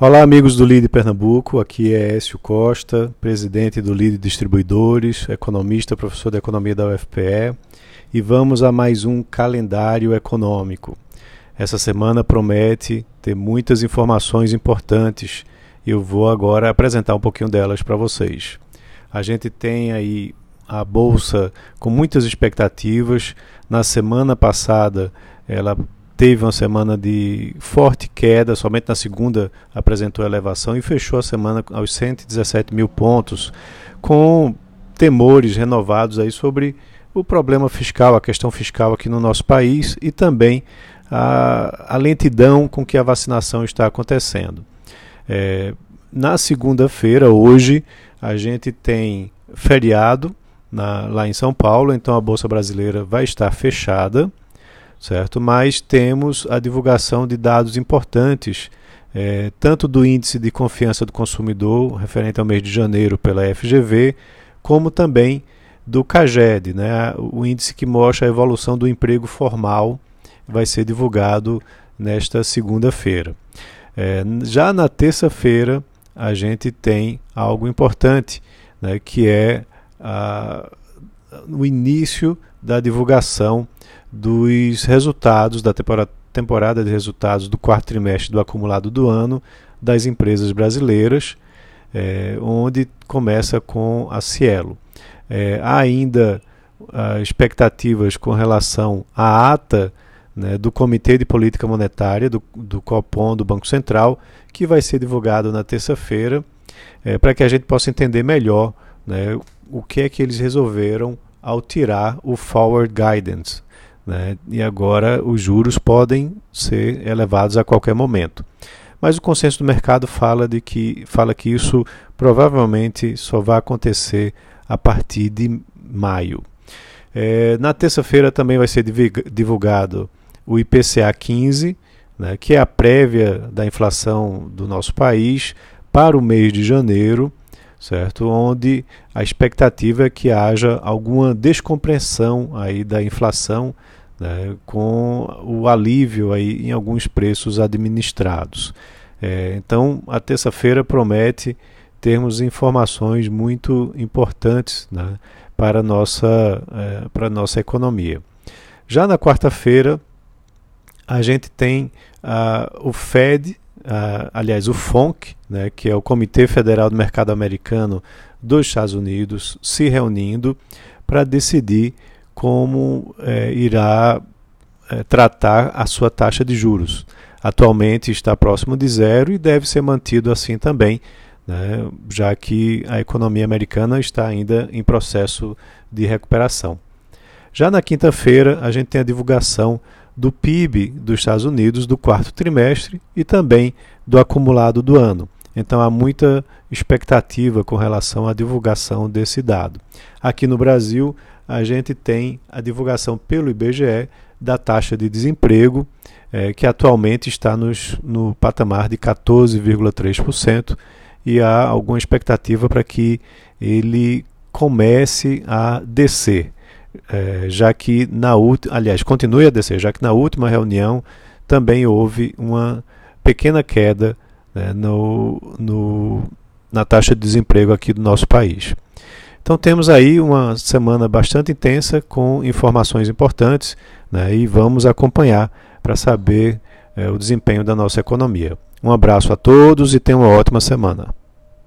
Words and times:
Olá, 0.00 0.22
amigos 0.22 0.54
do 0.54 0.64
LIDE 0.64 0.88
Pernambuco. 0.88 1.58
Aqui 1.58 1.92
é 1.92 2.14
Écio 2.14 2.38
Costa, 2.38 3.12
presidente 3.20 3.82
do 3.82 3.92
LIDE 3.92 4.16
Distribuidores, 4.16 5.28
economista, 5.28 5.96
professor 5.96 6.30
de 6.30 6.38
economia 6.38 6.72
da 6.72 6.86
UFPE, 6.86 7.58
e 8.14 8.20
vamos 8.20 8.62
a 8.62 8.70
mais 8.70 9.04
um 9.04 9.24
calendário 9.24 10.14
econômico. 10.14 10.96
Essa 11.58 11.78
semana 11.78 12.22
promete 12.22 13.04
ter 13.20 13.34
muitas 13.34 13.82
informações 13.82 14.52
importantes 14.52 15.44
e 15.84 15.90
eu 15.90 16.00
vou 16.00 16.30
agora 16.30 16.70
apresentar 16.70 17.16
um 17.16 17.20
pouquinho 17.20 17.50
delas 17.50 17.82
para 17.82 17.96
vocês. 17.96 18.56
A 19.12 19.20
gente 19.20 19.50
tem 19.50 19.90
aí 19.90 20.32
a 20.68 20.84
bolsa 20.84 21.52
com 21.80 21.90
muitas 21.90 22.24
expectativas. 22.24 23.34
Na 23.68 23.82
semana 23.82 24.36
passada, 24.36 25.12
ela 25.48 25.76
teve 26.18 26.44
uma 26.44 26.50
semana 26.50 26.98
de 26.98 27.54
forte 27.60 28.10
queda, 28.12 28.56
somente 28.56 28.88
na 28.88 28.96
segunda 28.96 29.52
apresentou 29.72 30.24
elevação 30.24 30.76
e 30.76 30.82
fechou 30.82 31.16
a 31.16 31.22
semana 31.22 31.64
aos 31.72 31.94
117 31.94 32.74
mil 32.74 32.88
pontos, 32.88 33.52
com 34.00 34.52
temores 34.96 35.56
renovados 35.56 36.18
aí 36.18 36.32
sobre 36.32 36.74
o 37.14 37.22
problema 37.22 37.68
fiscal, 37.68 38.16
a 38.16 38.20
questão 38.20 38.50
fiscal 38.50 38.92
aqui 38.92 39.08
no 39.08 39.20
nosso 39.20 39.44
país 39.44 39.96
e 40.02 40.10
também 40.10 40.64
a, 41.08 41.94
a 41.94 41.96
lentidão 41.96 42.66
com 42.66 42.84
que 42.84 42.98
a 42.98 43.02
vacinação 43.04 43.62
está 43.62 43.86
acontecendo. 43.86 44.66
É, 45.28 45.72
na 46.12 46.36
segunda-feira, 46.36 47.30
hoje, 47.30 47.84
a 48.20 48.36
gente 48.36 48.72
tem 48.72 49.30
feriado 49.54 50.34
na, 50.70 51.06
lá 51.06 51.28
em 51.28 51.32
São 51.32 51.54
Paulo, 51.54 51.94
então 51.94 52.16
a 52.16 52.20
Bolsa 52.20 52.48
Brasileira 52.48 53.04
vai 53.04 53.22
estar 53.22 53.52
fechada 53.52 54.28
certo? 54.98 55.40
Mas 55.40 55.80
temos 55.80 56.46
a 56.50 56.58
divulgação 56.58 57.26
de 57.26 57.36
dados 57.36 57.76
importantes, 57.76 58.70
é, 59.14 59.50
tanto 59.58 59.88
do 59.88 60.04
índice 60.04 60.38
de 60.38 60.50
confiança 60.50 61.06
do 61.06 61.12
consumidor, 61.12 61.94
referente 61.94 62.40
ao 62.40 62.46
mês 62.46 62.62
de 62.62 62.70
janeiro 62.70 63.16
pela 63.16 63.54
FGV, 63.54 64.14
como 64.62 64.90
também 64.90 65.42
do 65.86 66.04
CAGED, 66.04 66.74
né? 66.74 67.14
o 67.16 67.46
índice 67.46 67.74
que 67.74 67.86
mostra 67.86 68.26
a 68.26 68.28
evolução 68.28 68.76
do 68.76 68.86
emprego 68.86 69.26
formal, 69.26 69.98
vai 70.46 70.66
ser 70.66 70.84
divulgado 70.84 71.62
nesta 71.98 72.44
segunda-feira. 72.44 73.34
É, 73.96 74.22
já 74.44 74.72
na 74.72 74.88
terça-feira, 74.88 75.82
a 76.14 76.34
gente 76.34 76.70
tem 76.70 77.20
algo 77.34 77.68
importante, 77.68 78.42
né, 78.80 78.98
que 78.98 79.28
é 79.28 79.64
a, 80.00 80.70
o 81.48 81.64
início 81.64 82.36
da 82.62 82.80
divulgação 82.80 83.66
dos 84.10 84.84
resultados 84.84 85.62
da 85.62 85.74
temporada 86.32 86.84
de 86.84 86.90
resultados 86.90 87.48
do 87.48 87.58
quarto 87.58 87.86
trimestre 87.86 88.32
do 88.32 88.40
acumulado 88.40 88.90
do 88.90 89.08
ano 89.08 89.42
das 89.80 90.06
empresas 90.06 90.52
brasileiras, 90.52 91.36
é, 91.94 92.36
onde 92.40 92.88
começa 93.06 93.60
com 93.60 94.08
a 94.10 94.20
Cielo. 94.20 94.76
É, 95.28 95.60
há 95.62 95.78
ainda 95.78 96.40
ah, 96.92 97.20
expectativas 97.20 98.16
com 98.16 98.32
relação 98.32 99.04
à 99.14 99.52
ata 99.52 99.92
né, 100.34 100.56
do 100.56 100.70
Comitê 100.70 101.18
de 101.18 101.24
Política 101.24 101.66
Monetária, 101.66 102.30
do, 102.30 102.42
do 102.56 102.80
COPOM, 102.80 103.36
do 103.36 103.44
Banco 103.44 103.66
Central, 103.66 104.18
que 104.52 104.66
vai 104.66 104.80
ser 104.80 104.98
divulgado 105.00 105.52
na 105.52 105.64
terça-feira, 105.64 106.44
é, 107.04 107.18
para 107.18 107.34
que 107.34 107.42
a 107.42 107.48
gente 107.48 107.62
possa 107.62 107.90
entender 107.90 108.22
melhor 108.22 108.72
né, 109.06 109.38
o 109.70 109.82
que 109.82 110.02
é 110.02 110.08
que 110.08 110.22
eles 110.22 110.38
resolveram 110.38 111.18
ao 111.42 111.60
tirar 111.60 112.18
o 112.22 112.36
Forward 112.36 112.92
Guidance, 112.92 113.62
né? 114.08 114.38
E 114.50 114.62
agora 114.62 115.22
os 115.22 115.42
juros 115.42 115.76
podem 115.76 116.34
ser 116.50 117.06
elevados 117.06 117.58
a 117.58 117.62
qualquer 117.62 117.94
momento. 117.94 118.42
Mas 118.98 119.18
o 119.18 119.22
consenso 119.22 119.58
do 119.58 119.66
mercado 119.66 120.06
fala 120.06 120.48
de 120.48 120.62
que 120.62 121.04
fala 121.06 121.34
que 121.34 121.50
isso 121.50 121.84
provavelmente 122.16 123.18
só 123.18 123.38
vai 123.38 123.58
acontecer 123.58 124.32
a 124.66 124.78
partir 124.78 125.28
de 125.28 125.60
maio. 125.78 126.42
É, 127.14 127.58
na 127.58 127.74
terça-feira 127.74 128.32
também 128.32 128.56
vai 128.56 128.66
ser 128.66 128.82
divulgado 129.30 130.08
o 130.46 130.58
IPCA 130.58 131.12
15, 131.12 131.76
né, 132.18 132.36
que 132.38 132.54
é 132.54 132.58
a 132.58 132.66
prévia 132.66 133.46
da 133.52 133.66
inflação 133.66 134.50
do 134.50 134.66
nosso 134.66 134.94
país 134.94 135.54
para 135.92 136.16
o 136.16 136.22
mês 136.22 136.50
de 136.50 136.64
janeiro, 136.64 137.30
certo? 137.78 138.28
Onde 138.28 138.84
a 139.14 139.22
expectativa 139.22 140.06
é 140.06 140.10
que 140.10 140.30
haja 140.30 140.78
alguma 140.82 141.34
descompressão 141.34 142.50
aí 142.54 142.84
da 142.84 143.02
inflação 143.02 143.74
né, 144.18 144.56
com 144.66 145.42
o 145.44 145.68
alívio 145.68 146.32
aí 146.32 146.66
em 146.66 146.72
alguns 146.72 147.06
preços 147.06 147.60
administrados. 147.60 148.74
É, 149.20 149.54
então, 149.56 150.02
a 150.06 150.20
terça-feira 150.20 150.84
promete 150.84 151.56
termos 152.00 152.40
informações 152.40 153.28
muito 153.28 153.92
importantes 153.96 154.88
né, 154.90 155.18
para 155.56 155.80
a 155.80 155.82
nossa, 155.82 156.62
é, 156.72 157.08
para 157.12 157.26
a 157.26 157.30
nossa 157.30 157.60
economia. 157.60 158.22
Já 158.86 159.06
na 159.06 159.18
quarta-feira, 159.18 160.00
a 161.06 161.20
gente 161.22 161.50
tem 161.50 161.90
uh, 162.22 162.88
o 162.88 162.92
Fed, 162.92 163.58
uh, 163.84 164.30
aliás, 164.32 164.68
o 164.68 164.74
FONC, 164.74 165.34
né, 165.48 165.70
que 165.74 165.88
é 165.88 165.94
o 165.94 166.02
Comitê 166.02 166.46
Federal 166.46 166.90
do 166.90 166.96
Mercado 166.96 167.30
Americano 167.30 168.02
dos 168.42 168.66
Estados 168.66 168.94
Unidos, 168.94 169.58
se 169.62 169.88
reunindo 169.88 170.56
para 171.06 171.24
decidir 171.24 171.94
como 172.34 173.14
é, 173.18 173.52
irá 173.52 174.20
é, 174.90 175.02
tratar 175.02 175.72
a 175.74 175.86
sua 175.86 176.10
taxa 176.10 176.44
de 176.44 176.54
juros. 176.54 177.06
Atualmente 177.42 178.10
está 178.10 178.36
próximo 178.36 178.76
de 178.76 178.86
zero 178.86 179.32
e 179.32 179.38
deve 179.38 179.68
ser 179.68 179.80
mantido 179.80 180.30
assim 180.30 180.56
também, 180.56 181.00
né, 181.46 181.88
já 182.08 182.34
que 182.36 182.84
a 182.88 183.00
economia 183.00 183.44
americana 183.44 183.98
está 183.98 184.26
ainda 184.26 184.68
em 184.70 184.84
processo 184.84 185.56
de 185.90 186.06
recuperação. 186.06 186.78
Já 187.52 187.70
na 187.70 187.82
quinta-feira, 187.82 188.60
a 188.60 188.70
gente 188.70 188.86
tem 188.86 189.00
a 189.00 189.04
divulgação 189.04 189.80
do 190.18 190.32
PIB 190.32 190.88
dos 190.96 191.20
Estados 191.20 191.44
Unidos 191.44 191.86
do 191.86 191.96
quarto 191.96 192.34
trimestre 192.34 193.00
e 193.14 193.22
também 193.22 193.72
do 194.04 194.18
acumulado 194.18 194.82
do 194.82 194.98
ano. 194.98 195.28
Então 195.54 195.80
há 195.80 195.88
muita 195.88 196.44
expectativa 196.68 197.62
com 197.62 197.76
relação 197.76 198.26
à 198.26 198.34
divulgação 198.34 199.08
desse 199.08 199.40
dado. 199.40 199.80
Aqui 200.20 200.48
no 200.48 200.58
Brasil, 200.58 201.14
a 201.46 201.62
gente 201.62 201.94
tem 201.94 202.40
a 202.48 202.60
divulgação 202.60 203.16
pelo 203.16 203.48
IBGE 203.48 204.08
da 204.40 204.58
taxa 204.58 204.96
de 204.96 205.08
desemprego, 205.08 205.86
é, 206.32 206.52
que 206.52 206.66
atualmente 206.66 207.28
está 207.28 207.56
nos, 207.56 207.96
no 208.02 208.34
patamar 208.34 208.88
de 208.88 208.98
14,3%, 208.98 210.76
e 211.24 211.40
há 211.40 211.62
alguma 211.62 211.96
expectativa 211.96 212.68
para 212.68 212.82
que 212.82 213.20
ele 213.60 214.24
comece 214.50 215.44
a 215.46 215.80
descer, 215.84 216.52
é, 217.10 217.46
já 217.48 217.72
que 217.72 218.08
na 218.10 218.34
última, 218.34 218.76
aliás, 218.76 219.02
continue 219.02 219.46
a 219.46 219.50
descer, 219.50 219.78
já 219.78 219.92
que 219.92 220.02
na 220.02 220.12
última 220.12 220.48
reunião 220.48 221.02
também 221.46 221.86
houve 221.86 222.34
uma 222.38 222.84
pequena 223.22 223.62
queda 223.62 224.16
né, 224.54 224.72
no, 224.72 225.40
no, 225.58 226.22
na 226.72 226.84
taxa 226.84 227.14
de 227.14 227.20
desemprego 227.20 227.72
aqui 227.72 227.92
do 227.92 228.02
nosso 228.02 228.26
país. 228.26 228.74
Então 229.42 229.56
temos 229.56 229.88
aí 229.88 230.20
uma 230.20 230.56
semana 230.56 231.08
bastante 231.08 231.52
intensa 231.52 232.02
com 232.02 232.44
informações 232.44 233.08
importantes 233.08 233.76
né, 234.12 234.34
e 234.34 234.46
vamos 234.46 234.84
acompanhar 234.84 235.50
para 235.82 235.96
saber 235.96 236.60
é, 236.94 237.08
o 237.08 237.16
desempenho 237.16 237.64
da 237.64 237.74
nossa 237.74 238.00
economia. 238.00 238.58
Um 238.82 238.92
abraço 238.92 239.32
a 239.32 239.36
todos 239.36 239.94
e 239.94 240.00
tenham 240.00 240.20
uma 240.20 240.28
ótima 240.28 240.60
semana. 240.60 241.14